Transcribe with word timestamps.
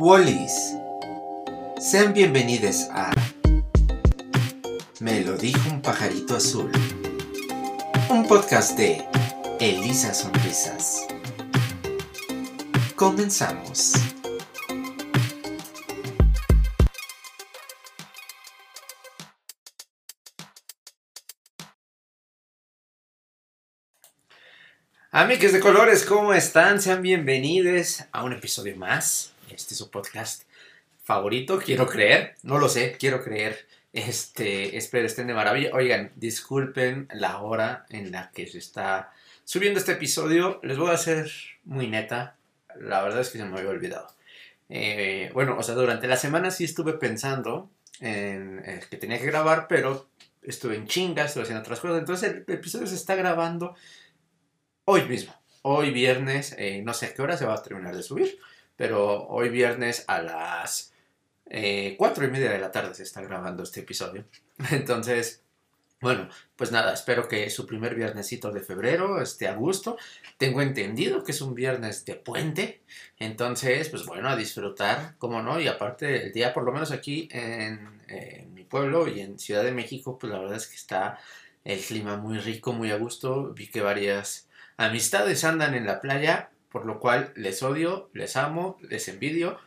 Wallis, 0.00 0.76
sean 1.80 2.14
bienvenidos 2.14 2.86
a 2.92 3.10
Me 5.00 5.24
lo 5.24 5.36
dijo 5.36 5.58
un 5.68 5.82
pajarito 5.82 6.36
azul, 6.36 6.70
un 8.08 8.24
podcast 8.28 8.78
de 8.78 9.04
Elisa 9.58 10.14
Sonrisas. 10.14 11.04
Comenzamos. 12.94 13.94
Amigos 25.10 25.52
de 25.52 25.58
colores, 25.58 26.04
¿cómo 26.04 26.32
están? 26.34 26.80
Sean 26.80 27.02
bienvenidos 27.02 28.04
a 28.12 28.22
un 28.22 28.32
episodio 28.32 28.76
más. 28.76 29.32
Este 29.58 29.74
es 29.74 29.78
su 29.78 29.90
podcast 29.90 30.44
favorito, 31.02 31.58
quiero 31.58 31.88
creer. 31.88 32.36
No 32.44 32.58
lo 32.58 32.68
sé, 32.68 32.96
quiero 32.96 33.24
creer. 33.24 33.66
Este, 33.92 34.76
espero 34.76 35.04
estén 35.04 35.26
de 35.26 35.34
maravilla. 35.34 35.70
Oigan, 35.72 36.12
disculpen 36.14 37.08
la 37.12 37.38
hora 37.40 37.84
en 37.90 38.12
la 38.12 38.30
que 38.30 38.46
se 38.46 38.58
está 38.58 39.12
subiendo 39.44 39.80
este 39.80 39.92
episodio. 39.92 40.60
Les 40.62 40.78
voy 40.78 40.90
a 40.90 40.94
hacer 40.94 41.28
muy 41.64 41.88
neta. 41.88 42.36
La 42.78 43.02
verdad 43.02 43.20
es 43.20 43.30
que 43.30 43.38
se 43.38 43.44
me 43.46 43.58
había 43.58 43.70
olvidado. 43.70 44.06
Eh, 44.68 45.32
bueno, 45.34 45.56
o 45.58 45.62
sea, 45.64 45.74
durante 45.74 46.06
la 46.06 46.16
semana 46.16 46.52
sí 46.52 46.62
estuve 46.62 46.92
pensando 46.92 47.68
en 47.98 48.62
eh, 48.64 48.80
que 48.88 48.96
tenía 48.96 49.18
que 49.18 49.26
grabar, 49.26 49.66
pero 49.68 50.08
estuve 50.40 50.76
en 50.76 50.86
chinga, 50.86 51.24
estuve 51.24 51.42
haciendo 51.42 51.62
otras 51.62 51.80
cosas. 51.80 51.98
Entonces 51.98 52.30
el 52.30 52.54
episodio 52.54 52.86
se 52.86 52.94
está 52.94 53.16
grabando 53.16 53.74
hoy 54.84 55.02
mismo. 55.06 55.34
Hoy 55.62 55.90
viernes, 55.90 56.54
eh, 56.58 56.80
no 56.84 56.94
sé 56.94 57.06
a 57.06 57.12
qué 57.12 57.22
hora 57.22 57.36
se 57.36 57.44
va 57.44 57.54
a 57.54 57.62
terminar 57.62 57.96
de 57.96 58.04
subir, 58.04 58.38
pero 58.78 59.26
hoy 59.26 59.48
viernes 59.48 60.04
a 60.06 60.22
las 60.22 60.94
eh, 61.46 61.96
cuatro 61.98 62.24
y 62.24 62.30
media 62.30 62.52
de 62.52 62.60
la 62.60 62.70
tarde 62.70 62.94
se 62.94 63.02
está 63.02 63.20
grabando 63.20 63.64
este 63.64 63.80
episodio. 63.80 64.24
Entonces, 64.70 65.42
bueno, 66.00 66.28
pues 66.54 66.70
nada, 66.70 66.94
espero 66.94 67.26
que 67.26 67.50
su 67.50 67.66
primer 67.66 67.96
viernesito 67.96 68.52
de 68.52 68.60
febrero 68.60 69.20
esté 69.20 69.48
a 69.48 69.54
gusto. 69.54 69.98
Tengo 70.36 70.62
entendido 70.62 71.24
que 71.24 71.32
es 71.32 71.40
un 71.40 71.56
viernes 71.56 72.04
de 72.04 72.14
puente, 72.14 72.82
entonces, 73.18 73.88
pues 73.88 74.06
bueno, 74.06 74.28
a 74.28 74.36
disfrutar, 74.36 75.16
como 75.18 75.42
no, 75.42 75.60
y 75.60 75.66
aparte 75.66 76.26
el 76.26 76.32
día, 76.32 76.54
por 76.54 76.62
lo 76.62 76.70
menos 76.70 76.92
aquí 76.92 77.28
en, 77.32 78.00
en 78.06 78.54
mi 78.54 78.62
pueblo 78.62 79.08
y 79.08 79.20
en 79.20 79.40
Ciudad 79.40 79.64
de 79.64 79.72
México, 79.72 80.16
pues 80.20 80.32
la 80.32 80.38
verdad 80.38 80.56
es 80.56 80.68
que 80.68 80.76
está 80.76 81.18
el 81.64 81.80
clima 81.80 82.16
muy 82.16 82.38
rico, 82.38 82.72
muy 82.72 82.92
a 82.92 82.96
gusto. 82.96 83.52
Vi 83.52 83.66
que 83.66 83.80
varias 83.80 84.48
Amistades 84.80 85.42
andan 85.42 85.74
en 85.74 85.86
la 85.86 86.00
playa, 86.00 86.50
por 86.70 86.86
lo 86.86 87.00
cual 87.00 87.32
les 87.36 87.62
odio, 87.62 88.10
les 88.12 88.36
amo, 88.36 88.78
les 88.82 89.08
envidio 89.08 89.58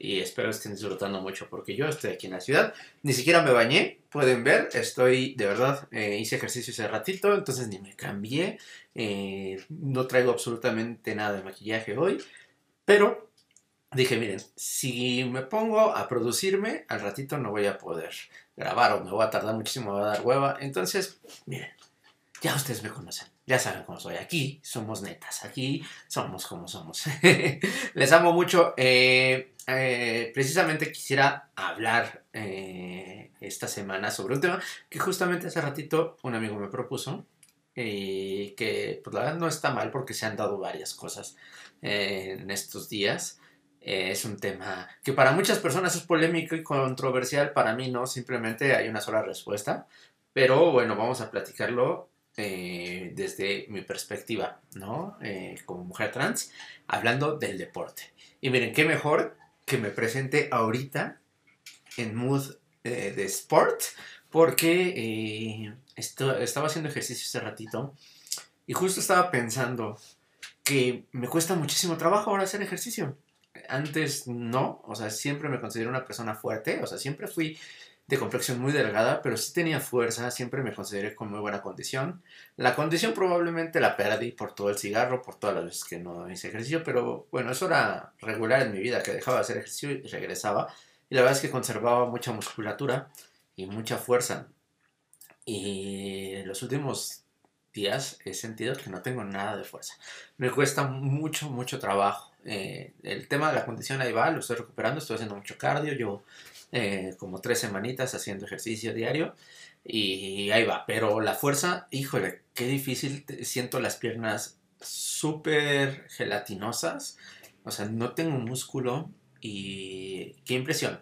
y 0.00 0.20
espero 0.20 0.48
estén 0.48 0.72
disfrutando 0.72 1.20
mucho 1.20 1.48
porque 1.50 1.76
yo 1.76 1.86
estoy 1.86 2.12
aquí 2.12 2.26
en 2.26 2.32
la 2.32 2.40
ciudad. 2.40 2.72
Ni 3.02 3.12
siquiera 3.12 3.42
me 3.42 3.52
bañé, 3.52 4.00
pueden 4.10 4.42
ver, 4.42 4.70
estoy 4.72 5.34
de 5.34 5.46
verdad, 5.46 5.88
eh, 5.92 6.16
hice 6.18 6.36
ejercicio 6.36 6.72
ese 6.72 6.88
ratito, 6.88 7.34
entonces 7.34 7.68
ni 7.68 7.78
me 7.78 7.94
cambié, 7.94 8.58
eh, 8.94 9.62
no 9.68 10.06
traigo 10.06 10.32
absolutamente 10.32 11.14
nada 11.14 11.34
de 11.34 11.44
maquillaje 11.44 11.96
hoy, 11.98 12.18
pero 12.86 13.30
dije, 13.92 14.16
miren, 14.16 14.40
si 14.56 15.24
me 15.24 15.42
pongo 15.42 15.94
a 15.94 16.08
producirme, 16.08 16.86
al 16.88 17.00
ratito 17.00 17.36
no 17.36 17.50
voy 17.50 17.66
a 17.66 17.76
poder 17.76 18.10
grabar 18.56 18.94
o 18.94 19.04
me 19.04 19.10
voy 19.10 19.24
a 19.24 19.30
tardar 19.30 19.54
muchísimo, 19.54 19.92
me 19.92 19.98
voy 19.98 20.08
a 20.08 20.12
dar 20.12 20.22
hueva, 20.22 20.56
entonces, 20.60 21.20
miren, 21.44 21.70
ya 22.40 22.54
ustedes 22.54 22.82
me 22.82 22.88
conocen. 22.88 23.28
Ya 23.50 23.58
saben 23.58 23.82
cómo 23.82 23.98
soy. 23.98 24.14
Aquí 24.14 24.60
somos 24.62 25.02
netas. 25.02 25.44
Aquí 25.44 25.84
somos 26.06 26.46
como 26.46 26.68
somos. 26.68 27.02
Les 27.94 28.12
amo 28.12 28.32
mucho. 28.32 28.74
Eh, 28.76 29.54
eh, 29.66 30.30
precisamente 30.32 30.92
quisiera 30.92 31.50
hablar 31.56 32.22
eh, 32.32 33.32
esta 33.40 33.66
semana 33.66 34.12
sobre 34.12 34.36
un 34.36 34.40
tema 34.40 34.62
que 34.88 35.00
justamente 35.00 35.48
hace 35.48 35.60
ratito 35.60 36.16
un 36.22 36.36
amigo 36.36 36.60
me 36.60 36.68
propuso. 36.68 37.26
Y 37.74 38.52
que 38.52 39.00
pues 39.02 39.14
la 39.14 39.22
verdad 39.22 39.40
no 39.40 39.48
está 39.48 39.72
mal 39.72 39.90
porque 39.90 40.14
se 40.14 40.26
han 40.26 40.36
dado 40.36 40.56
varias 40.58 40.94
cosas 40.94 41.36
en 41.82 42.52
estos 42.52 42.88
días. 42.88 43.40
es 43.80 44.24
un 44.24 44.38
tema 44.38 44.88
que 45.02 45.12
para 45.12 45.32
muchas 45.32 45.58
personas 45.58 45.96
es 45.96 46.02
polémico 46.02 46.54
y 46.54 46.62
controversial. 46.62 47.52
Para 47.52 47.74
mí 47.74 47.90
no, 47.90 48.06
simplemente 48.06 48.76
hay 48.76 48.88
una 48.88 49.00
sola 49.00 49.22
respuesta. 49.22 49.88
Pero 50.32 50.70
bueno, 50.70 50.94
vamos 50.94 51.20
a 51.20 51.32
platicarlo 51.32 52.10
eh, 52.36 53.12
desde 53.14 53.66
mi 53.68 53.82
perspectiva, 53.82 54.60
¿no? 54.74 55.18
Eh, 55.20 55.60
como 55.66 55.84
mujer 55.84 56.12
trans, 56.12 56.52
hablando 56.86 57.36
del 57.36 57.58
deporte. 57.58 58.12
Y 58.40 58.50
miren, 58.50 58.72
qué 58.72 58.84
mejor 58.84 59.36
que 59.66 59.78
me 59.78 59.90
presente 59.90 60.48
ahorita 60.50 61.20
en 61.96 62.14
mood 62.14 62.54
eh, 62.84 63.12
de 63.14 63.24
sport, 63.24 63.82
porque 64.30 65.74
estaba 65.96 66.68
haciendo 66.68 66.88
ejercicio 66.88 67.26
hace 67.26 67.44
ratito 67.44 67.94
y 68.66 68.72
justo 68.72 69.00
estaba 69.00 69.32
pensando 69.32 69.98
que 70.62 71.04
me 71.10 71.28
cuesta 71.28 71.56
muchísimo 71.56 71.96
trabajo 71.96 72.30
ahora 72.30 72.44
hacer 72.44 72.62
ejercicio. 72.62 73.18
Antes 73.68 74.28
no, 74.28 74.80
o 74.86 74.94
sea, 74.94 75.10
siempre 75.10 75.48
me 75.48 75.60
considero 75.60 75.90
una 75.90 76.04
persona 76.04 76.36
fuerte, 76.36 76.80
o 76.80 76.86
sea, 76.86 76.96
siempre 76.96 77.26
fui 77.26 77.58
de 78.10 78.18
complexión 78.18 78.58
muy 78.58 78.72
delgada, 78.72 79.22
pero 79.22 79.36
sí 79.36 79.52
tenía 79.52 79.78
fuerza, 79.78 80.32
siempre 80.32 80.64
me 80.64 80.74
consideré 80.74 81.14
con 81.14 81.30
muy 81.30 81.38
buena 81.38 81.62
condición. 81.62 82.22
La 82.56 82.74
condición 82.74 83.14
probablemente 83.14 83.78
la 83.78 83.96
perdí 83.96 84.32
por 84.32 84.52
todo 84.52 84.68
el 84.68 84.78
cigarro, 84.78 85.22
por 85.22 85.36
todas 85.36 85.54
las 85.54 85.64
veces 85.64 85.84
que 85.84 85.98
no 86.00 86.28
hice 86.28 86.48
ejercicio, 86.48 86.82
pero 86.82 87.28
bueno, 87.30 87.52
eso 87.52 87.66
era 87.66 88.12
regular 88.18 88.62
en 88.62 88.72
mi 88.72 88.80
vida, 88.80 89.00
que 89.02 89.12
dejaba 89.12 89.36
de 89.36 89.42
hacer 89.42 89.58
ejercicio 89.58 89.92
y 89.92 90.02
regresaba. 90.02 90.74
Y 91.08 91.14
la 91.14 91.22
verdad 91.22 91.36
es 91.36 91.42
que 91.42 91.50
conservaba 91.50 92.06
mucha 92.06 92.32
musculatura 92.32 93.10
y 93.54 93.66
mucha 93.66 93.96
fuerza. 93.96 94.48
Y 95.44 96.32
en 96.34 96.48
los 96.48 96.62
últimos 96.62 97.22
días 97.72 98.18
he 98.24 98.34
sentido 98.34 98.74
que 98.74 98.90
no 98.90 99.02
tengo 99.02 99.22
nada 99.22 99.56
de 99.56 99.62
fuerza. 99.62 99.94
Me 100.36 100.50
cuesta 100.50 100.82
mucho, 100.82 101.48
mucho 101.48 101.78
trabajo. 101.78 102.32
Eh, 102.44 102.92
el 103.04 103.28
tema 103.28 103.50
de 103.50 103.56
la 103.56 103.66
condición 103.66 104.00
ahí 104.00 104.12
va, 104.12 104.32
lo 104.32 104.40
estoy 104.40 104.56
recuperando, 104.56 104.98
estoy 104.98 105.14
haciendo 105.14 105.36
mucho 105.36 105.56
cardio, 105.56 105.92
llevo 105.92 106.24
eh, 106.72 107.14
como 107.18 107.40
tres 107.40 107.58
semanitas 107.58 108.14
haciendo 108.14 108.46
ejercicio 108.46 108.94
diario 108.94 109.34
y 109.84 110.50
ahí 110.50 110.64
va. 110.64 110.84
Pero 110.86 111.20
la 111.20 111.34
fuerza, 111.34 111.88
híjole, 111.90 112.42
qué 112.54 112.66
difícil. 112.66 113.24
Siento 113.42 113.80
las 113.80 113.96
piernas 113.96 114.58
súper 114.80 116.08
gelatinosas. 116.10 117.18
O 117.64 117.70
sea, 117.70 117.86
no 117.86 118.14
tengo 118.14 118.38
músculo 118.38 119.10
y 119.40 120.34
qué 120.44 120.54
impresión. 120.54 121.00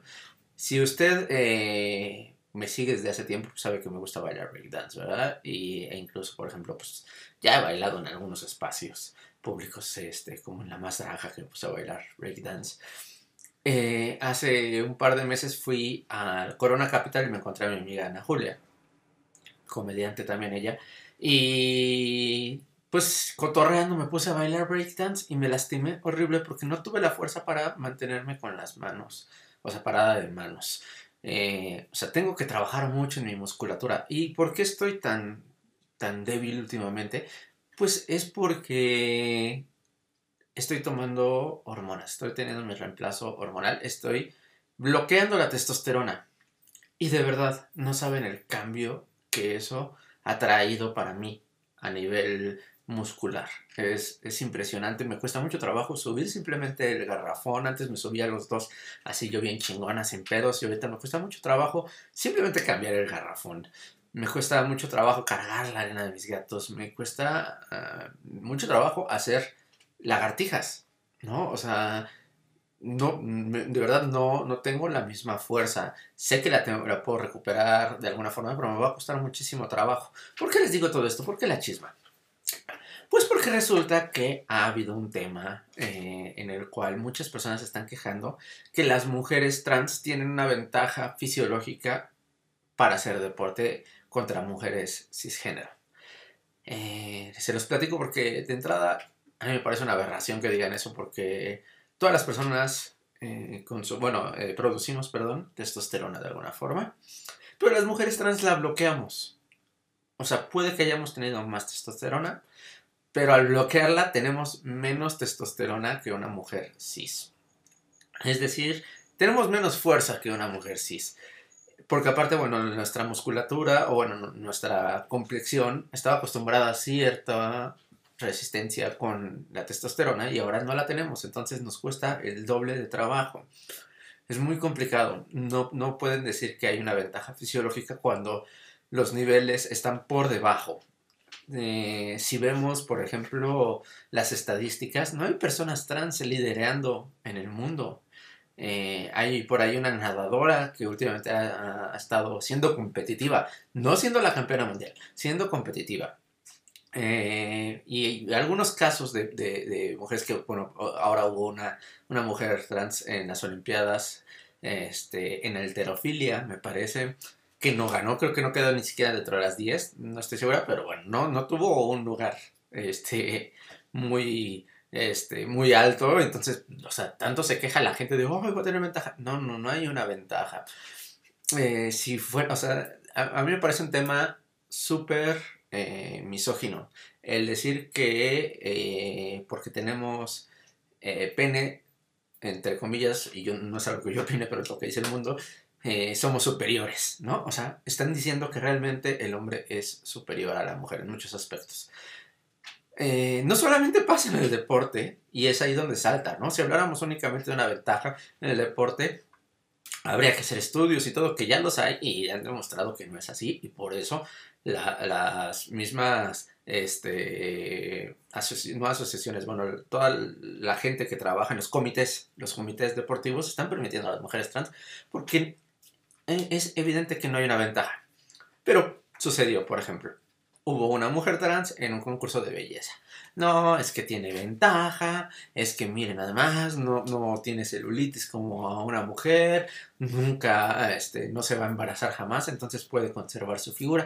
Si 0.57 0.81
usted 0.81 1.27
eh, 1.31 2.35
me 2.53 2.69
sigue 2.69 2.93
desde 2.93 3.11
hace 3.11 3.25
tiempo, 3.25 3.49
pues 3.51 3.61
sabe 3.61 3.81
que 3.81 3.91
me 3.91 3.99
gusta 3.99 4.21
bailar 4.21 4.51
breakdance, 4.51 4.99
¿verdad? 4.99 5.41
Y, 5.45 5.85
e 5.85 5.97
incluso, 5.97 6.37
por 6.37 6.49
ejemplo, 6.49 6.77
pues 6.77 7.07
ya 7.41 7.59
he 7.59 7.63
bailado 7.63 7.99
en 8.01 8.09
algunos 8.09 8.43
espacios 8.43 9.15
públicos, 9.41 9.97
este, 9.99 10.43
como 10.43 10.63
en 10.63 10.71
la 10.71 10.79
más 10.79 11.01
naranja 11.01 11.33
que 11.33 11.43
me 11.43 11.49
puse 11.49 11.67
a 11.67 11.71
bailar 11.71 12.05
breakdance. 12.17 12.79
Eh, 13.71 14.17
hace 14.23 14.83
un 14.83 14.97
par 14.97 15.15
de 15.15 15.27
meses 15.27 15.63
fui 15.63 16.07
al 16.09 16.57
Corona 16.57 16.91
Capital 16.91 17.27
y 17.27 17.31
me 17.31 17.37
encontré 17.37 17.67
a 17.67 17.69
mi 17.69 17.77
amiga 17.77 18.07
Ana 18.07 18.23
Julia, 18.23 18.59
comediante 19.67 20.25
también 20.25 20.55
ella, 20.55 20.79
y 21.19 22.63
pues 22.89 23.35
cotorreando 23.37 23.95
me 23.95 24.07
puse 24.07 24.31
a 24.31 24.33
bailar 24.33 24.69
breakdance 24.69 25.27
y 25.29 25.37
me 25.37 25.51
lastimé 25.51 26.01
horrible 26.03 26.41
porque 26.41 26.65
no 26.65 26.83
tuve 26.83 27.03
la 27.03 27.11
fuerza 27.11 27.45
para 27.45 27.77
mantenerme 27.77 28.39
con 28.39 28.57
las 28.57 28.79
manos, 28.79 29.29
o 29.61 29.71
sea, 29.71 29.83
parada 29.83 30.19
de 30.19 30.29
manos. 30.29 30.83
Eh, 31.23 31.89
o 31.93 31.95
sea, 31.95 32.11
tengo 32.11 32.35
que 32.35 32.47
trabajar 32.47 32.89
mucho 32.89 33.21
en 33.21 33.27
mi 33.27 33.37
musculatura. 33.37 34.07
¿Y 34.09 34.31
por 34.31 34.55
qué 34.55 34.63
estoy 34.63 34.99
tan, 34.99 35.43
tan 35.99 36.25
débil 36.25 36.59
últimamente? 36.59 37.29
Pues 37.77 38.07
es 38.09 38.25
porque 38.25 39.67
estoy 40.59 40.81
tomando 40.81 41.63
hormonas, 41.65 42.13
estoy 42.13 42.35
teniendo 42.35 42.65
mi 42.65 42.75
reemplazo 42.75 43.37
hormonal, 43.37 43.79
estoy 43.83 44.35
bloqueando 44.77 45.39
la 45.39 45.49
testosterona. 45.49 46.29
Y 46.99 47.11
de 47.11 47.23
verdad, 47.23 47.69
no 47.75 47.95
saben 47.95 48.25
el 48.25 48.45
cambio 48.47 49.07
que 49.31 49.55
eso 49.55 49.95
ha 50.25 50.39
traído 50.39 50.95
para 50.95 51.15
mí 51.15 51.45
a 51.77 51.91
nivel 51.91 52.61
muscular. 52.87 53.49
Es, 53.77 54.19
es, 54.23 54.43
impresionante, 54.43 55.05
me 55.05 55.19
cuesta 55.19 55.41
mucho 55.41 55.61
trabajo 55.61 55.97
subir 55.97 56.29
simplemente 56.29 56.91
el 56.91 57.07
garrafón. 57.07 57.69
Antes 57.69 57.89
me 57.89 57.97
subía 57.97 58.27
los 58.27 58.49
dos 58.49 58.69
así 59.05 59.31
yo 59.31 59.41
bien 59.41 59.59
chingona, 59.59 60.03
sin 60.03 60.25
pedos, 60.25 60.61
y 60.63 60.67
ahorita 60.67 60.89
me 60.89 60.99
cuesta 60.99 61.21
mucho 61.21 61.41
trabajo 61.41 61.89
simplemente 62.11 62.65
cambiar 62.65 62.95
el 62.95 63.09
garrafón. 63.09 63.69
Me 64.13 64.27
cuesta 64.27 64.65
mucho 64.65 64.89
trabajo 64.89 65.25
cargar 65.25 65.69
la 65.73 65.81
arena 65.81 66.03
de 66.03 66.13
mis 66.13 66.27
gatos. 66.27 66.71
Me 66.71 66.95
cuesta 66.95 67.61
ah, 67.71 68.11
mucho 68.25 68.67
trabajo 68.67 69.09
hacer 69.09 69.55
lagartijas, 69.99 70.87
¿no? 71.23 71.51
O 71.51 71.57
sea, 71.57 72.09
no, 72.81 73.21
de 73.23 73.81
verdad 73.81 74.05
no, 74.05 74.45
no 74.45 74.59
tengo 74.61 74.89
la 74.89 75.03
misma 75.05 75.39
fuerza. 75.39 75.95
Sé 76.15 76.41
que 76.43 76.51
la, 76.51 76.65
puedo 77.03 77.19
recuperar 77.19 77.99
de 77.99 78.09
alguna 78.09 78.31
forma, 78.31 78.57
pero 78.57 78.73
me 78.73 78.79
va 78.79 78.91
a 78.91 78.95
costar 78.95 79.21
muchísimo 79.21 79.69
trabajo. 79.69 80.13
¿Por 80.39 80.51
qué 80.51 80.61
les 80.61 80.73
digo 80.73 80.91
todo 80.91 81.07
esto? 81.07 81.25
¿Por 81.25 81.39
qué 81.39 81.47
la 81.47 81.59
chisma? 81.59 81.97
Pues 83.09 83.25
porque 83.25 83.51
resulta 83.51 84.11
que 84.11 84.45
ha 84.49 84.67
habido 84.67 84.95
un 84.95 85.11
tema 85.11 85.65
eh, 85.77 86.35
en 86.37 86.51
el 86.51 86.69
cual 86.69 86.99
muchas 86.99 87.31
personas 87.31 87.63
están 87.63 87.87
quejando 87.87 88.39
que 88.73 88.85
las 88.85 89.07
mujeres 89.07 89.65
trans 89.65 90.03
tienen 90.03 90.31
una 90.31 90.47
ventaja 90.47 91.17
fisiológica 91.19 92.13
para 92.77 92.97
hacer 92.97 93.19
deporte 93.21 93.85
contra 94.11 94.43
mujeres 94.43 95.09
cisgénero. 95.11 95.71
Eh, 96.65 97.33
se 97.39 97.55
los 97.55 97.65
platico 97.65 97.97
porque 97.97 98.43
de 98.43 98.55
entrada 98.55 99.11
a 99.41 99.47
mí 99.47 99.53
me 99.53 99.61
parece 99.61 99.83
una 99.83 99.93
aberración 99.93 100.41
que 100.41 100.49
digan 100.49 100.73
eso 100.73 100.95
porque 100.95 101.65
todas 101.99 102.13
las 102.13 102.25
personas 102.25 102.99
eh, 103.21 103.65
bueno, 103.99 104.33
eh, 104.37 104.55
producimos, 104.55 105.09
perdón, 105.09 105.51
testosterona 105.55 106.21
de 106.21 106.29
alguna 106.29 106.53
forma, 106.53 106.97
pero 107.59 107.73
las 107.73 107.85
mujeres 107.85 108.17
trans 108.17 108.43
la 108.43 108.55
bloqueamos. 108.55 109.39
O 110.17 110.25
sea, 110.25 110.49
puede 110.49 110.75
que 110.75 110.85
hayamos 110.85 111.15
tenido 111.15 111.43
más 111.47 111.67
testosterona, 111.67 112.43
pero 113.13 113.35
al 113.35 113.49
bloquearla 113.49 114.13
tenemos 114.13 114.63
menos 114.65 115.19
testosterona 115.19 116.01
que 116.01 116.13
una 116.13 116.29
mujer 116.29 116.73
cis. 116.79 117.33
Es 118.25 118.41
decir, 118.41 118.85
tenemos 119.17 119.49
menos 119.49 119.77
fuerza 119.77 120.21
que 120.21 120.31
una 120.31 120.49
mujer 120.49 120.79
cis. 120.79 121.17
Porque 121.87 122.11
aparte, 122.11 122.37
bueno, 122.37 122.63
nuestra 122.63 123.05
musculatura 123.05 123.91
o 123.91 123.95
bueno, 123.95 124.33
nuestra 124.33 125.07
complexión 125.09 125.89
estaba 125.93 126.19
acostumbrada 126.19 126.71
a 126.71 126.75
cierta 126.75 127.77
resistencia 128.19 128.99
con 128.99 129.47
la 129.53 129.65
testosterona 129.67 130.31
y 130.31 130.39
ahora 130.39 130.63
no 130.65 130.75
la 130.75 130.87
tenemos, 130.87 131.25
entonces 131.25 131.63
nos 131.63 131.79
cuesta 131.79 132.21
el 132.23 132.47
doble 132.47 132.77
de 132.77 132.87
trabajo. 132.87 133.47
Es 134.29 134.39
muy 134.39 134.59
complicado, 134.59 135.27
no, 135.31 135.71
no 135.73 135.99
pueden 135.99 136.25
decir 136.25 136.59
que 136.59 136.67
hay 136.67 136.79
una 136.79 136.95
ventaja 136.95 137.35
fisiológica 137.35 137.97
cuando 137.97 138.45
los 138.91 139.15
niveles 139.15 139.71
están 139.71 140.07
por 140.07 140.29
debajo. 140.29 140.81
Eh, 141.53 142.17
si 142.19 142.37
vemos, 142.39 142.83
por 142.83 143.03
ejemplo, 143.03 143.83
las 144.11 144.33
estadísticas, 144.33 145.15
no 145.15 145.25
hay 145.25 145.35
personas 145.35 145.87
trans 145.87 146.21
liderando 146.21 147.11
en 147.25 147.37
el 147.39 147.49
mundo. 147.49 148.03
Eh, 148.57 149.11
hay 149.15 149.45
por 149.45 149.63
ahí 149.63 149.77
una 149.77 149.93
nadadora 149.93 150.73
que 150.77 150.87
últimamente 150.87 151.31
ha, 151.31 151.93
estado 151.97 152.41
siendo 152.41 152.75
competitiva, 152.75 153.49
no 153.73 153.97
siendo 153.97 154.21
la 154.21 154.35
campeona 154.35 154.65
mundial, 154.65 154.93
siendo 155.15 155.49
competitiva. 155.49 156.19
Eh, 156.95 157.83
y, 157.87 158.33
algunos 158.33 158.73
casos 158.73 159.13
de, 159.13 159.97
mujeres 159.99 160.25
que, 160.25 160.35
bueno, 160.35 160.75
ahora 160.79 161.27
hubo 161.27 161.49
una, 161.49 161.79
una 162.09 162.23
mujer 162.23 162.65
trans 162.67 163.07
en 163.07 163.29
las 163.29 163.45
Olimpiadas, 163.45 164.25
este, 164.63 165.47
en 165.47 165.57
alterofilia, 165.57 166.43
me 166.43 166.59
parece, 166.59 167.17
que 167.59 167.73
no 167.73 167.89
ganó, 167.89 168.19
creo 168.19 168.33
que 168.33 168.43
no 168.43 168.53
quedó 168.53 168.73
ni 168.73 168.83
siquiera 168.83 169.13
dentro 169.13 169.37
de 169.37 169.43
las 169.43 169.57
10, 169.57 169.99
no 169.99 170.21
estoy 170.21 170.39
segura, 170.39 170.65
pero 170.67 170.85
bueno, 170.85 171.03
no, 171.07 171.29
no 171.29 171.47
tuvo 171.47 171.91
un 171.91 172.05
lugar 172.05 172.37
este, 172.71 173.53
muy, 173.93 174.67
este, 174.91 175.47
muy 175.47 175.73
alto, 175.73 176.21
entonces, 176.21 176.65
o 176.87 176.91
sea, 176.91 177.17
tanto 177.17 177.43
se 177.43 177.59
queja 177.59 177.81
la 177.83 177.95
gente 177.95 178.17
de, 178.17 178.25
oh, 178.25 178.41
voy 178.41 178.59
a 178.59 178.63
tener 178.63 178.81
ventaja. 178.81 179.15
No, 179.19 179.41
no, 179.41 179.59
no 179.59 179.71
hay 179.71 179.87
una 179.87 180.07
ventaja. 180.07 180.65
Eh, 181.57 181.93
si 181.93 182.19
fuera, 182.19 182.53
o 182.53 182.57
sea, 182.57 182.99
a 183.15 183.43
mí 183.43 183.53
me 183.53 183.59
parece 183.59 183.83
un 183.83 183.91
tema 183.91 184.39
súper 184.69 185.41
eh, 185.71 186.23
misógino. 186.25 186.89
El 187.23 187.47
decir 187.47 187.91
que 187.91 188.59
eh, 188.63 189.45
porque 189.49 189.71
tenemos 189.71 190.49
eh, 191.03 191.33
pene, 191.37 191.85
entre 192.41 192.79
comillas, 192.79 193.31
y 193.35 193.43
yo 193.43 193.55
no 193.55 193.77
es 193.77 193.87
algo 193.89 194.03
que 194.03 194.15
yo 194.15 194.23
opine, 194.23 194.47
pero 194.47 194.63
es 194.63 194.69
lo 194.71 194.79
que 194.79 194.87
dice 194.87 195.01
el 195.01 195.09
mundo, 195.09 195.37
somos 196.15 196.43
superiores, 196.43 197.17
¿no? 197.21 197.45
O 197.45 197.53
sea, 197.53 197.81
están 197.87 198.13
diciendo 198.13 198.51
que 198.51 198.61
realmente 198.61 199.25
el 199.25 199.35
hombre 199.35 199.65
es 199.69 200.01
superior 200.03 200.57
a 200.57 200.65
la 200.65 200.77
mujer 200.77 201.01
en 201.01 201.11
muchos 201.11 201.35
aspectos. 201.35 201.91
no 203.45 203.57
solamente 203.57 204.03
pasa 204.03 204.31
en 204.31 204.37
el 204.37 204.51
deporte, 204.51 205.19
y 205.33 205.47
es 205.47 205.63
ahí 205.63 205.75
donde 205.75 205.97
salta, 205.97 206.37
¿no? 206.41 206.51
Si 206.51 206.63
habláramos 206.63 207.01
únicamente 207.03 207.51
de 207.51 207.55
una 207.55 207.67
ventaja 207.69 208.17
en 208.41 208.51
el 208.51 208.59
deporte, 208.59 209.25
habría 210.05 210.35
que 210.35 210.41
hacer 210.41 210.59
estudios 210.59 211.07
y 211.07 211.13
todo, 211.13 211.35
que 211.35 211.47
ya 211.47 211.61
los 211.61 211.79
hay 211.79 211.99
y 212.01 212.29
han 212.29 212.43
demostrado 212.43 212.95
que 212.95 213.07
no 213.07 213.19
es 213.19 213.29
así, 213.31 213.61
y 213.63 213.69
por 213.69 213.95
eso 213.95 214.27
las 214.65 215.69
mismas, 215.71 216.51
este, 216.67 218.17
asociaciones, 218.33 219.47
bueno, 219.47 219.83
toda 219.89 220.11
la 220.11 220.77
gente 220.77 221.07
que 221.07 221.17
trabaja 221.17 221.55
en 221.55 221.59
los 221.59 221.69
comités, 221.69 222.31
los 222.37 222.55
comités 222.55 222.95
deportivos, 222.95 223.49
están 223.49 223.71
permitiendo 223.71 224.09
a 224.09 224.13
las 224.13 224.21
mujeres 224.21 224.51
trans 224.51 224.71
porque 225.11 225.57
e, 226.27 226.49
es 226.51 226.75
evidente 226.77 227.19
que 227.19 227.29
no 227.29 227.39
hay 227.39 227.45
una 227.45 227.57
ventaja. 227.57 228.05
Pero 228.65 229.03
sucedió, 229.19 229.65
por 229.65 229.79
ejemplo, 229.79 230.13
hubo 230.69 230.89
una 230.89 231.09
mujer 231.09 231.39
trans 231.39 231.75
en 231.79 231.95
un 231.95 232.01
concurso 232.01 232.43
de 232.43 232.51
belleza. 232.51 232.93
No, 233.35 233.79
es 233.79 233.91
que 233.91 234.03
tiene 234.03 234.33
ventaja, 234.33 235.31
es 235.55 235.75
que 235.75 235.87
miren 235.87 236.21
además, 236.21 236.77
no, 236.77 237.05
no 237.05 237.41
tiene 237.43 237.65
celulitis 237.65 238.29
como 238.29 238.85
una 238.85 239.03
mujer, 239.03 239.69
nunca, 239.99 240.95
este, 240.95 241.29
no 241.29 241.43
se 241.43 241.57
va 241.57 241.67
a 241.67 241.71
embarazar 241.71 242.13
jamás, 242.13 242.49
entonces 242.49 242.85
puede 242.85 243.13
conservar 243.13 243.61
su 243.61 243.73
figura. 243.73 244.05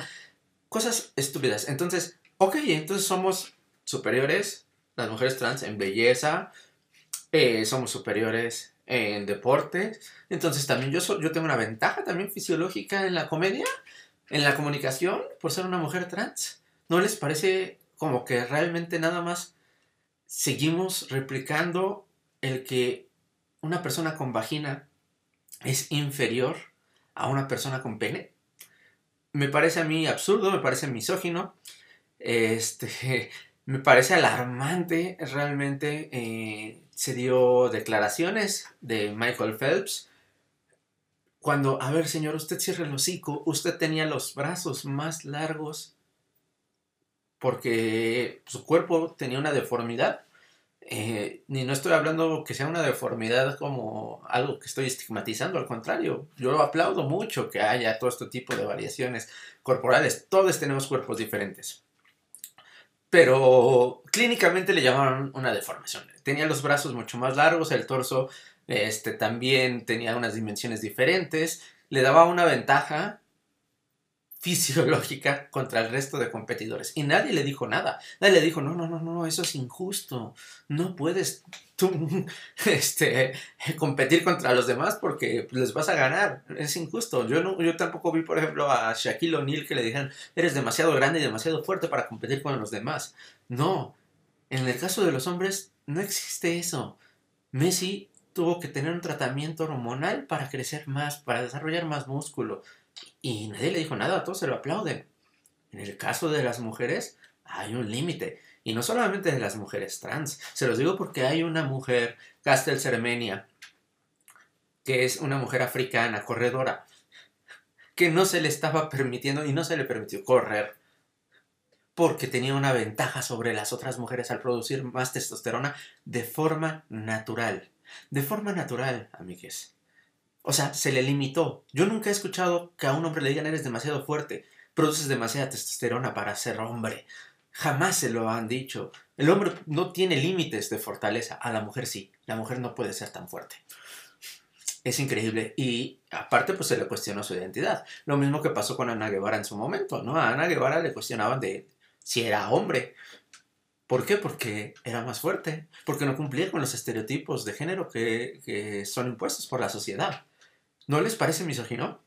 Cosas 0.69 1.13
estúpidas. 1.17 1.69
Entonces, 1.69 2.19
ok, 2.39 2.57
entonces 2.67 3.07
somos 3.07 3.55
superiores, 3.85 4.67
las 4.95 5.11
mujeres 5.11 5.39
trans, 5.39 5.65
en 5.65 5.79
belleza, 5.79 6.53
eh, 7.33 7.65
somos 7.65 7.91
superiores 7.91 8.75
en 8.87 9.27
deporte. 9.27 9.99
Entonces 10.29 10.67
también 10.67 10.93
yo, 10.93 11.01
yo 11.21 11.33
tengo 11.33 11.47
una 11.47 11.57
ventaja 11.57 12.05
también 12.05 12.31
fisiológica 12.31 13.07
en 13.07 13.15
la 13.15 13.29
comedia, 13.29 13.65
en 14.33 14.43
la 14.43 14.57
comunicación, 14.57 15.23
por 15.41 15.53
ser 15.53 15.65
una 15.65 15.79
mujer 15.79 16.09
trans. 16.09 16.65
¿No 16.89 17.01
les 17.01 17.15
parece 17.15 17.79
como 17.97 18.25
que 18.25 18.45
realmente 18.45 18.99
nada 18.99 19.23
más 19.23 19.55
seguimos 20.27 21.09
replicando 21.11 22.09
el 22.41 22.65
que 22.65 23.09
una 23.61 23.83
persona 23.83 24.17
con 24.17 24.33
vagina 24.33 24.89
es 25.63 25.93
inferior 25.93 26.57
a 27.15 27.29
una 27.29 27.47
persona 27.47 27.81
con 27.81 28.01
pene? 28.01 28.33
me 29.33 29.49
parece 29.49 29.81
a 29.81 29.85
mí 29.85 30.07
absurdo, 30.07 30.51
me 30.51 30.59
parece 30.59 30.87
misógino, 30.87 31.55
este, 32.19 33.31
me 33.67 33.79
parece 33.79 34.15
alarmante, 34.15 35.17
realmente 35.21 36.09
eh, 36.13 36.83
se 36.95 37.15
dio 37.15 37.69
declaraciones 37.69 38.69
de 38.81 39.13
Michael 39.15 39.57
Phelps, 39.57 40.11
cuando, 41.43 41.83
a 41.83 41.91
ver 41.91 42.09
señor, 42.09 42.37
usted 42.37 42.61
cierra 42.61 42.87
el 42.87 42.95
hocico, 42.95 43.43
usted 43.47 43.77
tenía 43.77 44.07
los 44.07 44.35
brazos 44.35 44.85
más 44.85 45.25
largos 45.25 45.97
porque 47.41 48.43
su 48.47 48.65
cuerpo 48.65 49.17
tenía 49.19 49.41
una 49.41 49.51
deformidad. 49.51 50.21
Eh, 50.81 51.43
no 51.49 51.73
estoy 51.73 51.93
hablando 51.93 52.45
que 52.45 52.55
sea 52.55 52.69
una 52.69 52.83
deformidad 52.83 53.59
como 53.59 54.23
algo 54.29 54.61
que 54.61 54.67
estoy 54.67 54.87
estigmatizando, 54.87 55.59
al 55.59 55.67
contrario, 55.67 56.29
yo 56.37 56.53
lo 56.53 56.63
aplaudo 56.63 57.03
mucho 57.09 57.51
que 57.51 57.61
haya 57.61 57.99
todo 57.99 58.11
este 58.11 58.27
tipo 58.27 58.55
de 58.55 58.65
variaciones 58.65 59.29
corporales, 59.65 60.27
todos 60.29 60.61
tenemos 60.61 60.87
cuerpos 60.87 61.19
diferentes. 61.19 61.83
Pero 63.11 64.03
clínicamente 64.13 64.73
le 64.73 64.83
llamaron 64.83 65.33
una 65.35 65.53
deformación. 65.53 66.05
Tenía 66.23 66.47
los 66.47 66.63
brazos 66.63 66.95
mucho 66.95 67.19
más 67.19 67.37
largos, 67.37 67.73
el 67.73 67.87
torso 67.87 68.31
este, 68.67 69.13
también 69.13 69.85
tenía 69.85 70.17
unas 70.17 70.35
dimensiones 70.35 70.81
diferentes, 70.81 71.63
le 71.89 72.03
daba 72.03 72.25
una 72.25 72.45
ventaja 72.45 73.23
fisiológica 74.43 75.49
contra 75.51 75.83
el 75.83 75.93
resto 75.93 76.19
de 76.19 76.29
competidores. 76.29 76.91
Y 76.97 77.05
nadie 77.05 77.33
le 77.33 77.45
dijo 77.45 77.69
nada. 77.69 78.01
Nadie 78.19 78.35
le 78.35 78.41
dijo, 78.41 78.61
no, 78.61 78.75
no, 78.75 78.89
no, 78.89 78.99
no, 78.99 79.25
eso 79.25 79.43
es 79.43 79.55
injusto. 79.55 80.35
No 80.67 80.97
puedes 80.97 81.45
tú 81.77 82.27
este, 82.67 83.35
competir 83.79 84.25
contra 84.25 84.53
los 84.53 84.67
demás 84.67 84.99
porque 85.01 85.47
les 85.53 85.73
vas 85.73 85.89
a 85.89 85.95
ganar. 85.95 86.43
Es 86.59 86.77
injusto. 86.77 87.29
Yo, 87.29 87.41
no, 87.45 87.63
yo 87.63 87.77
tampoco 87.77 88.11
vi, 88.11 88.23
por 88.23 88.37
ejemplo, 88.37 88.69
a 88.69 88.93
Shaquille 88.95 89.37
O'Neal 89.37 89.65
que 89.65 89.77
le 89.77 89.85
dijeran, 89.85 90.11
eres 90.35 90.55
demasiado 90.55 90.93
grande 90.93 91.21
y 91.21 91.23
demasiado 91.23 91.63
fuerte 91.63 91.87
para 91.87 92.09
competir 92.09 92.43
con 92.43 92.59
los 92.59 92.73
demás. 92.73 93.15
No. 93.49 93.95
En 94.51 94.67
el 94.67 94.77
caso 94.77 95.05
de 95.05 95.13
los 95.13 95.29
hombres, 95.29 95.71
no 95.87 96.01
existe 96.01 96.59
eso. 96.59 96.99
Messi 97.53 98.09
tuvo 98.33 98.61
que 98.61 98.69
tener 98.69 98.93
un 98.93 99.01
tratamiento 99.01 99.65
hormonal 99.65 100.27
para 100.27 100.49
crecer 100.51 100.89
más, 100.89 101.19
para 101.19 101.43
desarrollar 101.43 101.85
más 101.85 102.09
músculo. 102.09 102.63
Y 103.21 103.49
nadie 103.49 103.73
le 103.73 103.79
dijo 103.79 103.97
nada, 103.97 104.25
todos 104.25 104.39
se 104.39 104.47
lo 104.47 104.57
aplauden. 104.57 105.07
En 105.73 105.81
el 105.81 105.97
caso 105.97 106.31
de 106.31 106.43
las 106.43 106.61
mujeres, 106.61 107.19
hay 107.45 107.75
un 107.75 107.91
límite. 107.91 108.41
Y 108.65 108.75
no 108.75 108.83
solamente 108.83 109.33
de 109.33 109.39
las 109.39 109.57
mujeres 109.57 110.01
trans. 110.01 110.41
Se 110.55 110.67
los 110.67 110.79
digo 110.79 110.97
porque 110.97 111.27
hay 111.27 111.43
una 111.43 111.65
mujer, 111.65 112.17
Castel 112.43 112.81
Ceremenia, 112.81 113.49
que 114.85 115.05
es 115.05 115.17
una 115.17 115.39
mujer 115.39 115.63
africana, 115.63 116.25
corredora, 116.25 116.87
que 117.95 118.11
no 118.11 118.25
se 118.25 118.41
le 118.41 118.49
estaba 118.49 118.89
permitiendo 118.89 119.45
y 119.45 119.53
no 119.53 119.65
se 119.65 119.77
le 119.77 119.85
permitió 119.85 120.25
correr 120.25 120.77
porque 121.95 122.27
tenía 122.27 122.55
una 122.55 122.73
ventaja 122.73 123.23
sobre 123.23 123.53
las 123.53 123.73
otras 123.73 123.99
mujeres 123.99 124.31
al 124.31 124.41
producir 124.41 124.83
más 124.83 125.13
testosterona 125.13 125.77
de 126.05 126.25
forma 126.25 126.85
natural. 126.89 127.72
De 128.11 128.23
forma 128.23 128.53
natural, 128.53 129.09
amigues. 129.13 129.75
O 130.43 130.53
sea, 130.53 130.75
se 130.75 130.93
le 130.93 131.03
limitó. 131.03 131.65
Yo 131.73 131.87
nunca 131.87 132.11
he 132.11 132.13
escuchado 132.13 132.75
que 132.77 132.87
a 132.87 132.93
un 132.93 133.05
hombre 133.05 133.23
le 133.23 133.31
digan 133.31 133.47
eres 133.47 133.65
demasiado 133.65 134.05
fuerte, 134.05 134.45
produces 134.75 135.09
demasiada 135.09 135.51
testosterona 135.51 136.15
para 136.15 136.35
ser 136.35 136.59
hombre. 136.61 137.07
Jamás 137.53 137.97
se 137.97 138.11
lo 138.11 138.29
han 138.29 138.49
dicho. 138.49 138.93
El 139.17 139.31
hombre 139.31 139.53
no 139.67 139.93
tiene 139.93 140.17
límites 140.17 140.71
de 140.71 140.79
fortaleza, 140.79 141.35
a 141.35 141.53
la 141.53 141.61
mujer 141.61 141.87
sí. 141.87 142.11
La 142.27 142.35
mujer 142.35 142.59
no 142.59 142.75
puede 142.75 142.93
ser 142.93 143.11
tan 143.11 143.29
fuerte. 143.29 143.57
Es 144.85 144.99
increíble. 144.99 145.55
Y 145.57 146.01
aparte, 146.11 146.55
pues 146.55 146.69
se 146.69 146.77
le 146.77 146.89
cuestionó 146.89 147.23
su 147.23 147.35
identidad. 147.35 147.85
Lo 148.05 148.17
mismo 148.17 148.43
que 148.43 148.51
pasó 148.51 148.77
con 148.77 148.91
Ana 148.91 149.11
Guevara 149.11 149.37
en 149.37 149.45
su 149.45 149.57
momento, 149.57 150.03
¿no? 150.03 150.17
A 150.17 150.31
Ana 150.31 150.47
Guevara 150.47 150.81
le 150.81 150.93
cuestionaban 150.93 151.39
de 151.41 151.69
si 152.03 152.25
era 152.25 152.51
hombre. 152.51 152.95
¿Por 153.93 154.07
qué? 154.07 154.17
Porque 154.17 154.73
era 154.85 155.05
más 155.05 155.21
fuerte. 155.21 155.69
Porque 155.85 156.07
no 156.07 156.17
cumplía 156.17 156.51
con 156.51 156.63
los 156.63 156.73
estereotipos 156.73 157.45
de 157.45 157.53
género 157.53 157.91
que, 157.91 158.87
son 158.87 159.09
impuestos 159.09 159.47
por 159.47 159.61
la 159.61 159.69
sociedad. 159.69 160.25
¿No 160.87 161.03
les 161.03 161.15
parece 161.15 161.45
misógino? 161.45 162.01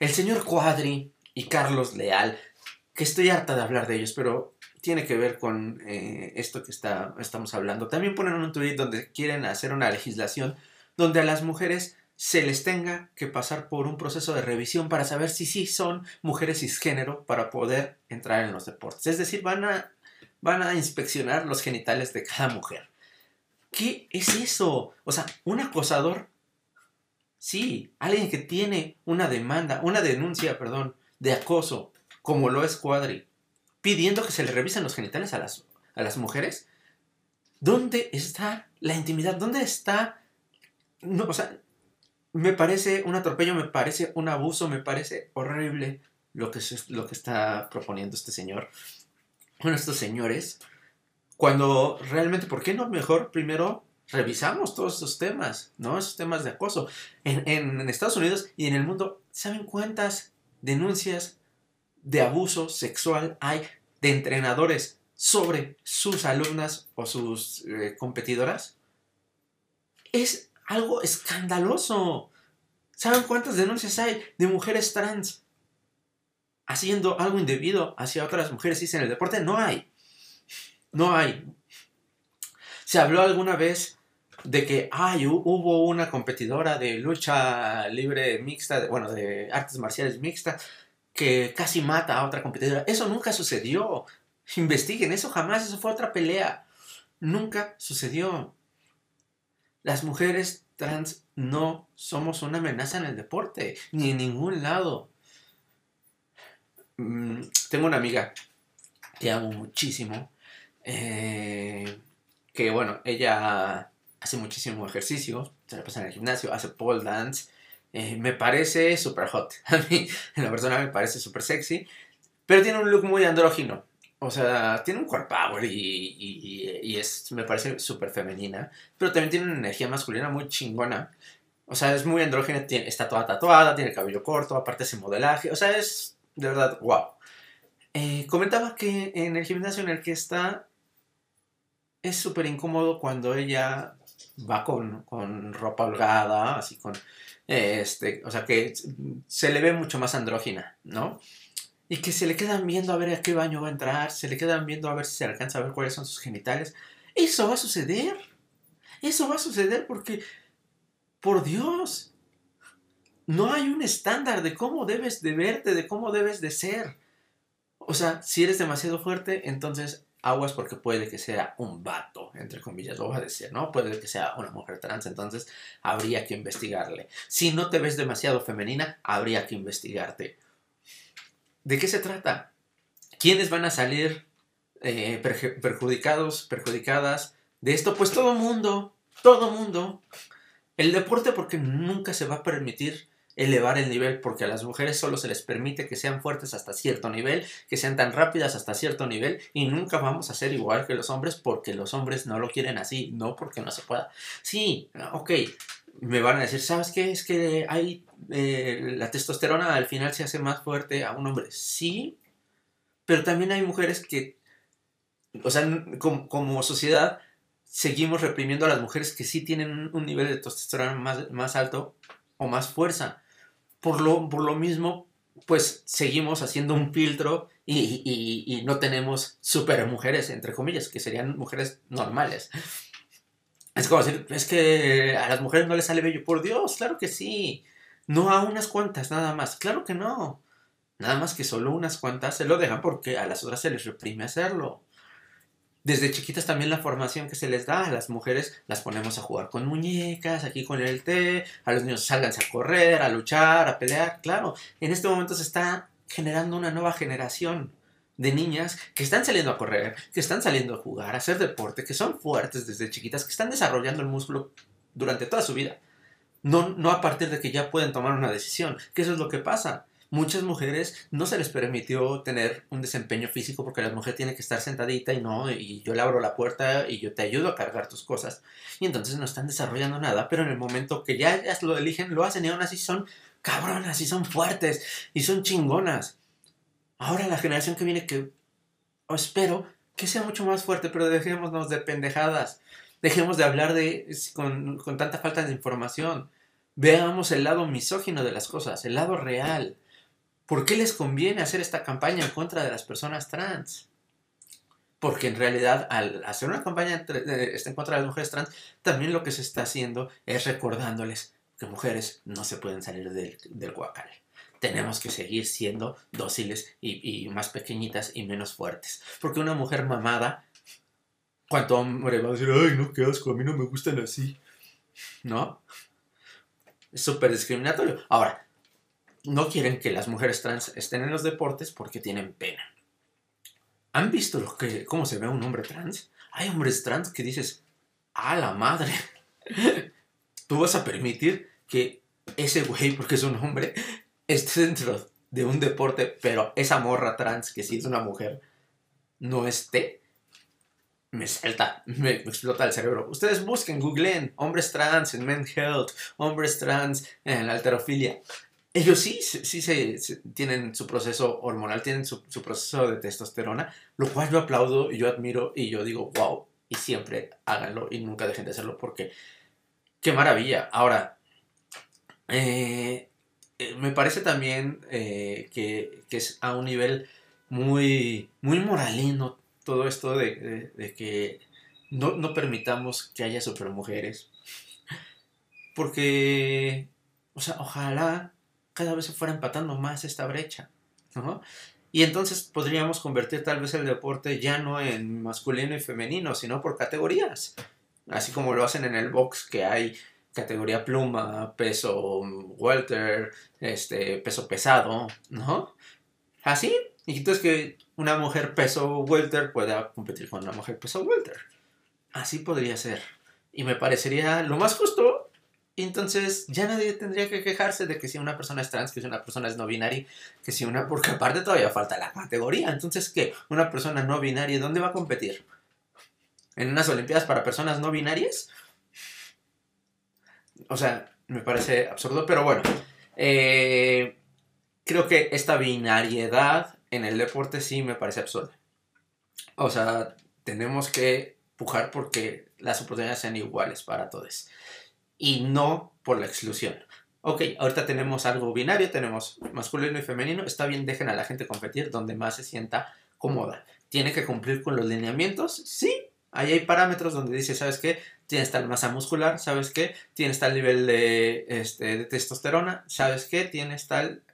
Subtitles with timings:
[0.00, 2.38] El señor Cuadri y Carlos Leal,
[2.94, 6.70] que estoy harta de hablar de ellos, pero tiene que ver con eh, esto que
[6.70, 7.88] está, estamos hablando.
[7.88, 10.56] También ponen un tweet donde quieren hacer una legislación
[10.96, 15.04] donde a las mujeres se les tenga que pasar por un proceso de revisión para
[15.04, 19.06] saber si sí son mujeres cisgénero para poder entrar en los deportes.
[19.06, 19.93] Es decir, van a,
[20.44, 22.90] van a inspeccionar los genitales de cada mujer.
[23.70, 24.92] ¿Qué es eso?
[25.04, 26.28] O sea, un acosador,
[27.38, 33.26] sí, alguien que tiene una demanda, una denuncia, perdón, de acoso, como lo es Cuadri,
[33.80, 36.68] pidiendo que se le revisen los genitales a las, a las mujeres.
[37.60, 39.36] ¿Dónde está la intimidad?
[39.36, 40.20] ¿Dónde está
[41.00, 41.58] no, o sea,
[42.32, 46.00] me parece un atropello, me parece un abuso, me parece horrible
[46.32, 48.68] lo que, lo que está proponiendo este señor.
[49.60, 50.60] Bueno, estos señores,
[51.36, 55.98] cuando realmente, ¿por qué no mejor primero revisamos todos esos temas, ¿no?
[55.98, 56.88] Esos temas de acoso.
[57.24, 60.32] En, en, Estados Unidos y en el mundo, ¿saben cuántas
[60.62, 61.38] denuncias
[62.02, 63.66] de abuso sexual hay
[64.00, 68.76] de entrenadores sobre sus alumnas o sus eh, competidoras?
[70.12, 72.30] Es algo escandaloso.
[72.94, 75.43] ¿Saben cuántas denuncias hay de mujeres trans
[76.66, 79.40] haciendo algo indebido hacia otras mujeres en el deporte?
[79.40, 79.90] No hay.
[80.92, 81.44] No hay.
[82.84, 83.98] Se habló alguna vez
[84.44, 90.62] de que ay, hubo una competidora de lucha libre mixta, bueno, de artes marciales mixtas,
[91.12, 92.84] que casi mata a otra competidora.
[92.86, 94.04] Eso nunca sucedió.
[94.56, 96.66] Investiguen, eso jamás, eso fue otra pelea.
[97.20, 98.54] Nunca sucedió.
[99.82, 105.08] Las mujeres trans no somos una amenaza en el deporte, ni en ningún lado.
[106.96, 108.32] Mm, tengo una amiga
[109.18, 110.30] que amo muchísimo,
[110.84, 111.98] eh,
[112.52, 117.50] que bueno, ella hace muchísimo ejercicio, se la pasa en el gimnasio, hace pole dance,
[117.92, 119.54] eh, me parece súper hot.
[119.66, 121.86] A mí, en la persona me parece súper sexy,
[122.46, 123.84] pero tiene un look muy andrógino.
[124.20, 129.46] O sea, tiene un cuerpo power y, es, me parece súper femenina, pero también tiene
[129.46, 131.10] una energía masculina muy chingona.
[131.66, 135.50] O sea, es muy andrógena, está toda tatuada, tiene el cabello corto, aparte ese modelaje,
[135.50, 137.04] o sea, es de verdad wow.
[137.92, 140.68] Eh, comentaba que en el gimnasio en el que está
[142.02, 143.96] es súper incómodo cuando ella
[144.50, 146.92] va con, con, ropa holgada, así con,
[147.46, 148.74] este, o sea, que
[149.26, 151.20] se le ve mucho más andrógina, ¿no?
[151.88, 154.28] y que se le quedan viendo a ver a qué baño va a entrar, se
[154.28, 156.74] le quedan viendo a ver si se alcanza a ver cuáles son sus genitales.
[157.14, 158.16] Eso va a suceder.
[159.02, 160.22] Eso va a suceder porque,
[161.20, 162.13] por Dios,
[163.26, 166.96] no hay un estándar de cómo debes de verte, de cómo debes de ser.
[167.78, 172.60] O sea, si eres demasiado fuerte, entonces aguas porque puede que sea un vato, entre
[172.60, 173.70] comillas, lo voy a decir, ¿no?
[173.70, 175.46] Puede que sea una mujer trans, entonces
[175.82, 177.08] habría que investigarle.
[177.28, 180.38] Si no te ves demasiado femenina, habría que investigarte.
[181.62, 182.52] ¿De qué se trata?
[183.18, 184.24] ¿Quiénes van a salir
[184.80, 185.18] eh,
[185.60, 187.94] perjudicados, perjudicadas de esto?
[187.94, 190.02] Pues todo mundo, todo mundo.
[190.78, 194.98] El deporte porque nunca se va a permitir elevar el nivel porque a las mujeres
[194.98, 198.74] solo se les permite que sean fuertes hasta cierto nivel, que sean tan rápidas hasta
[198.74, 202.38] cierto nivel y nunca vamos a ser igual que los hombres porque los hombres no
[202.38, 204.10] lo quieren así, no porque no se pueda.
[204.42, 205.30] Sí, ok,
[206.00, 207.10] me van a decir, ¿sabes qué?
[207.10, 211.50] Es que hay eh, la testosterona al final se hace más fuerte a un hombre.
[211.50, 212.18] Sí,
[213.04, 214.38] pero también hay mujeres que,
[215.42, 215.66] o sea,
[215.98, 217.20] como, sociedad,
[217.64, 221.96] seguimos reprimiendo a las mujeres que sí tienen un nivel de testosterona más, más alto
[222.36, 223.22] o más fuerza.
[223.84, 225.06] Por lo, por lo mismo,
[225.46, 228.02] pues seguimos haciendo un filtro y,
[228.46, 232.50] y no tenemos super mujeres, entre comillas, que serían mujeres normales.
[233.74, 236.24] Es como decir, es que a las mujeres no les sale bello.
[236.24, 237.64] Por Dios, claro que sí.
[238.06, 239.56] No a unas cuantas, nada más.
[239.56, 240.42] Claro que no.
[240.98, 243.84] Nada más que solo unas cuantas se lo dejan porque a las otras se les
[243.84, 244.84] reprime hacerlo.
[245.84, 249.22] Desde chiquitas también la formación que se les da a las mujeres las ponemos a
[249.22, 253.68] jugar con muñecas, aquí con el té, a los niños salganse a correr, a luchar,
[253.68, 254.20] a pelear.
[254.22, 257.70] Claro, en este momento se está generando una nueva generación
[258.16, 261.84] de niñas que están saliendo a correr, que están saliendo a jugar, a hacer deporte,
[261.84, 264.52] que son fuertes desde chiquitas, que están desarrollando el músculo
[264.94, 265.76] durante toda su vida.
[266.42, 269.28] No, no a partir de que ya pueden tomar una decisión, que eso es lo
[269.28, 269.84] que pasa.
[270.14, 274.42] Muchas mujeres no se les permitió tener un desempeño físico porque la mujer tiene que
[274.42, 277.56] estar sentadita y no, y yo le abro la puerta y yo te ayudo a
[277.56, 278.42] cargar tus cosas.
[278.78, 282.14] Y entonces no están desarrollando nada, pero en el momento que ya ellas lo eligen,
[282.14, 283.06] lo hacen y aún así son
[283.42, 286.16] cabronas y son fuertes y son chingonas.
[286.98, 288.30] Ahora la generación que viene que
[289.08, 289.66] espero
[289.96, 292.60] que sea mucho más fuerte, pero dejémonos de pendejadas.
[293.02, 296.30] Dejemos de hablar de con, con tanta falta de información.
[296.76, 299.76] Veamos el lado misógino de las cosas, el lado real.
[300.46, 303.88] ¿Por qué les conviene hacer esta campaña en contra de las personas trans?
[304.98, 308.48] Porque en realidad al hacer una campaña en contra de las mujeres trans,
[308.82, 313.38] también lo que se está haciendo es recordándoles que mujeres no se pueden salir del,
[313.50, 314.08] del guacal.
[314.60, 319.02] Tenemos que seguir siendo dóciles y, y más pequeñitas y menos fuertes.
[319.20, 320.46] Porque una mujer mamada,
[321.48, 324.38] ¿cuánto hombre va a decir, ay, no, qué asco, a mí no me gustan así?
[325.22, 325.62] ¿No?
[326.92, 328.02] Es súper discriminatorio.
[328.08, 328.46] Ahora,
[329.24, 332.62] no quieren que las mujeres trans estén en los deportes porque tienen pena.
[333.92, 336.10] ¿Han visto lo que, cómo se ve un hombre trans?
[336.32, 337.64] Hay hombres trans que dices,
[338.12, 338.92] ¡a la madre!
[340.46, 342.02] Tú vas a permitir que
[342.36, 343.74] ese güey, porque es un hombre,
[344.26, 348.40] esté dentro de un deporte, pero esa morra trans, que si es una mujer,
[349.20, 350.04] no esté
[351.14, 353.08] me salta, me, explota el cerebro.
[353.08, 358.20] Ustedes busquen, googleen hombres trans en Men Health, hombres trans en la alterofilia.
[358.74, 364.30] Ellos sí, sí se, tienen su proceso hormonal, tienen su, proceso de testosterona, lo cual
[364.30, 368.44] yo aplaudo y yo admiro y yo digo, wow, y siempre háganlo y nunca dejen
[368.44, 369.12] de hacerlo porque
[370.00, 370.68] qué maravilla.
[370.72, 371.18] Ahora,
[372.28, 373.08] eh,
[373.58, 377.08] eh, me parece también eh, que, que, es a un nivel
[377.48, 381.40] muy, muy moralino todo esto de, que
[381.90, 384.30] no, permitamos que haya supermujeres.
[385.74, 386.88] Porque,
[387.34, 388.33] o sea, ojalá
[388.74, 390.70] cada vez se fuera empatando más esta brecha,
[391.14, 391.40] ¿no?
[391.92, 396.60] Y entonces podríamos convertir tal vez el deporte ya no en masculino y femenino, sino
[396.60, 397.54] por categorías.
[398.10, 399.96] Así como lo hacen en el box, que hay
[400.32, 402.20] categoría pluma, peso
[402.58, 405.74] welter, este, peso pesado, ¿no?
[406.42, 406.76] Así.
[407.06, 411.36] Y entonces que una mujer peso welter pueda competir con una mujer peso welter.
[412.12, 413.02] Así podría ser.
[413.52, 415.23] Y me parecería lo más justo.
[415.76, 419.06] Entonces ya nadie tendría que quejarse de que si una persona es trans, que si
[419.06, 420.06] una persona es no binaria,
[420.44, 420.88] que si una...
[420.88, 422.70] Porque aparte todavía falta la categoría.
[422.70, 423.34] Entonces, ¿qué?
[423.48, 425.44] Una persona no binaria, ¿dónde va a competir?
[426.56, 428.50] ¿En unas Olimpiadas para personas no binarias?
[430.68, 432.62] O sea, me parece absurdo, pero bueno.
[433.16, 434.16] Eh,
[434.84, 438.52] creo que esta binariedad en el deporte sí me parece absurdo.
[439.56, 444.48] O sea, tenemos que pujar porque las oportunidades sean iguales para todos.
[445.18, 446.74] Y no por la exclusión.
[447.20, 450.44] Ok, ahorita tenemos algo binario, tenemos masculino y femenino.
[450.44, 453.64] Está bien, dejen a la gente competir donde más se sienta cómoda.
[453.88, 455.56] ¿Tiene que cumplir con los lineamientos?
[455.66, 456.08] Sí.
[456.32, 458.00] Ahí hay parámetros donde dice, ¿sabes qué?
[458.26, 459.94] Tienes tal masa muscular, ¿sabes qué?
[460.14, 463.44] Tienes tal nivel de, este, de testosterona, ¿sabes qué?
[463.44, 464.24] Tienes tal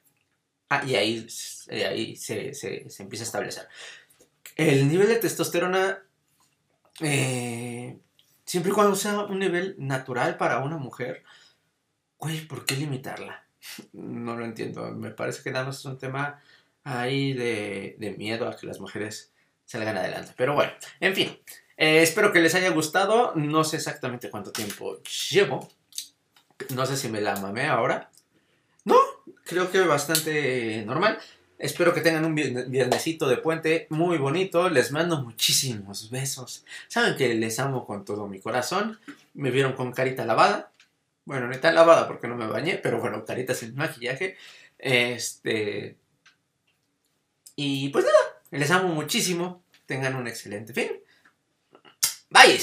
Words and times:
Ah, 0.72 0.84
y 0.86 0.94
ahí, 0.94 1.26
eh, 1.68 1.84
ahí 1.84 2.16
se, 2.16 2.52
empieza 3.00 3.24
a 3.24 3.26
establecer. 3.26 3.68
El 4.54 4.88
nivel 4.88 5.08
de 5.08 5.16
testosterona, 5.16 6.00
eh, 7.00 7.98
siempre 8.50 8.72
y 8.72 8.74
cuando 8.74 8.96
sea 8.96 9.20
un 9.20 9.38
nivel 9.38 9.76
natural 9.78 10.36
para 10.36 10.58
una 10.58 10.76
mujer, 10.76 11.22
güey, 12.18 12.40
¿por 12.48 12.64
qué 12.64 12.74
limitarla? 12.74 13.46
No 13.92 14.36
lo 14.36 14.44
entiendo. 14.44 14.90
Me 14.90 15.10
parece 15.10 15.44
que 15.44 15.52
nada 15.52 15.66
más 15.66 15.78
es 15.78 15.84
un 15.84 15.98
tema 15.98 16.40
ahí 16.82 17.32
de, 17.32 18.14
miedo 18.18 18.48
a 18.48 18.56
que 18.56 18.66
las 18.66 18.80
mujeres 18.80 19.32
salgan 19.66 19.96
adelante. 19.96 20.32
Pero 20.36 20.54
bueno, 20.54 20.72
en 20.98 21.14
fin. 21.14 21.38
Eh, 21.76 22.02
espero 22.02 22.32
que 22.32 22.40
les 22.40 22.56
haya 22.56 22.70
gustado. 22.70 23.34
No 23.36 23.62
sé 23.62 23.76
exactamente 23.76 24.30
cuánto 24.30 24.50
tiempo 24.50 25.00
llevo. 25.30 25.68
No 26.70 26.86
sé 26.86 26.96
si 26.96 27.08
me 27.08 27.20
la 27.20 27.36
mamé 27.36 27.68
ahora. 27.68 28.10
No, 28.84 28.98
creo 29.44 29.70
que 29.70 29.80
bastante 29.82 30.82
normal. 30.84 31.20
Espero 31.60 31.92
que 31.92 32.00
tengan 32.00 32.24
un 32.24 32.34
viernesito 32.34 33.28
de 33.28 33.36
puente 33.36 33.86
muy 33.90 34.16
bonito. 34.16 34.70
Les 34.70 34.92
mando 34.92 35.22
muchísimos 35.22 36.10
besos. 36.10 36.64
Saben 36.88 37.16
que 37.16 37.34
les 37.34 37.60
amo 37.60 37.84
con 37.84 38.06
todo 38.06 38.26
mi 38.26 38.40
corazón. 38.40 38.98
Me 39.34 39.50
vieron 39.50 39.74
con 39.74 39.92
carita 39.92 40.24
lavada. 40.24 40.72
Bueno, 41.26 41.48
no 41.48 41.52
está 41.52 41.70
lavada 41.70 42.08
porque 42.08 42.28
no 42.28 42.34
me 42.34 42.46
bañé, 42.46 42.80
pero 42.82 42.98
bueno, 42.98 43.26
carita 43.26 43.54
sin 43.54 43.74
maquillaje. 43.74 44.38
Este. 44.78 45.96
Y 47.56 47.90
pues 47.90 48.06
nada, 48.06 48.42
les 48.52 48.70
amo 48.70 48.88
muchísimo. 48.94 49.62
Tengan 49.84 50.16
un 50.16 50.28
excelente 50.28 50.72
fin. 50.72 50.92
Bye. 52.30 52.58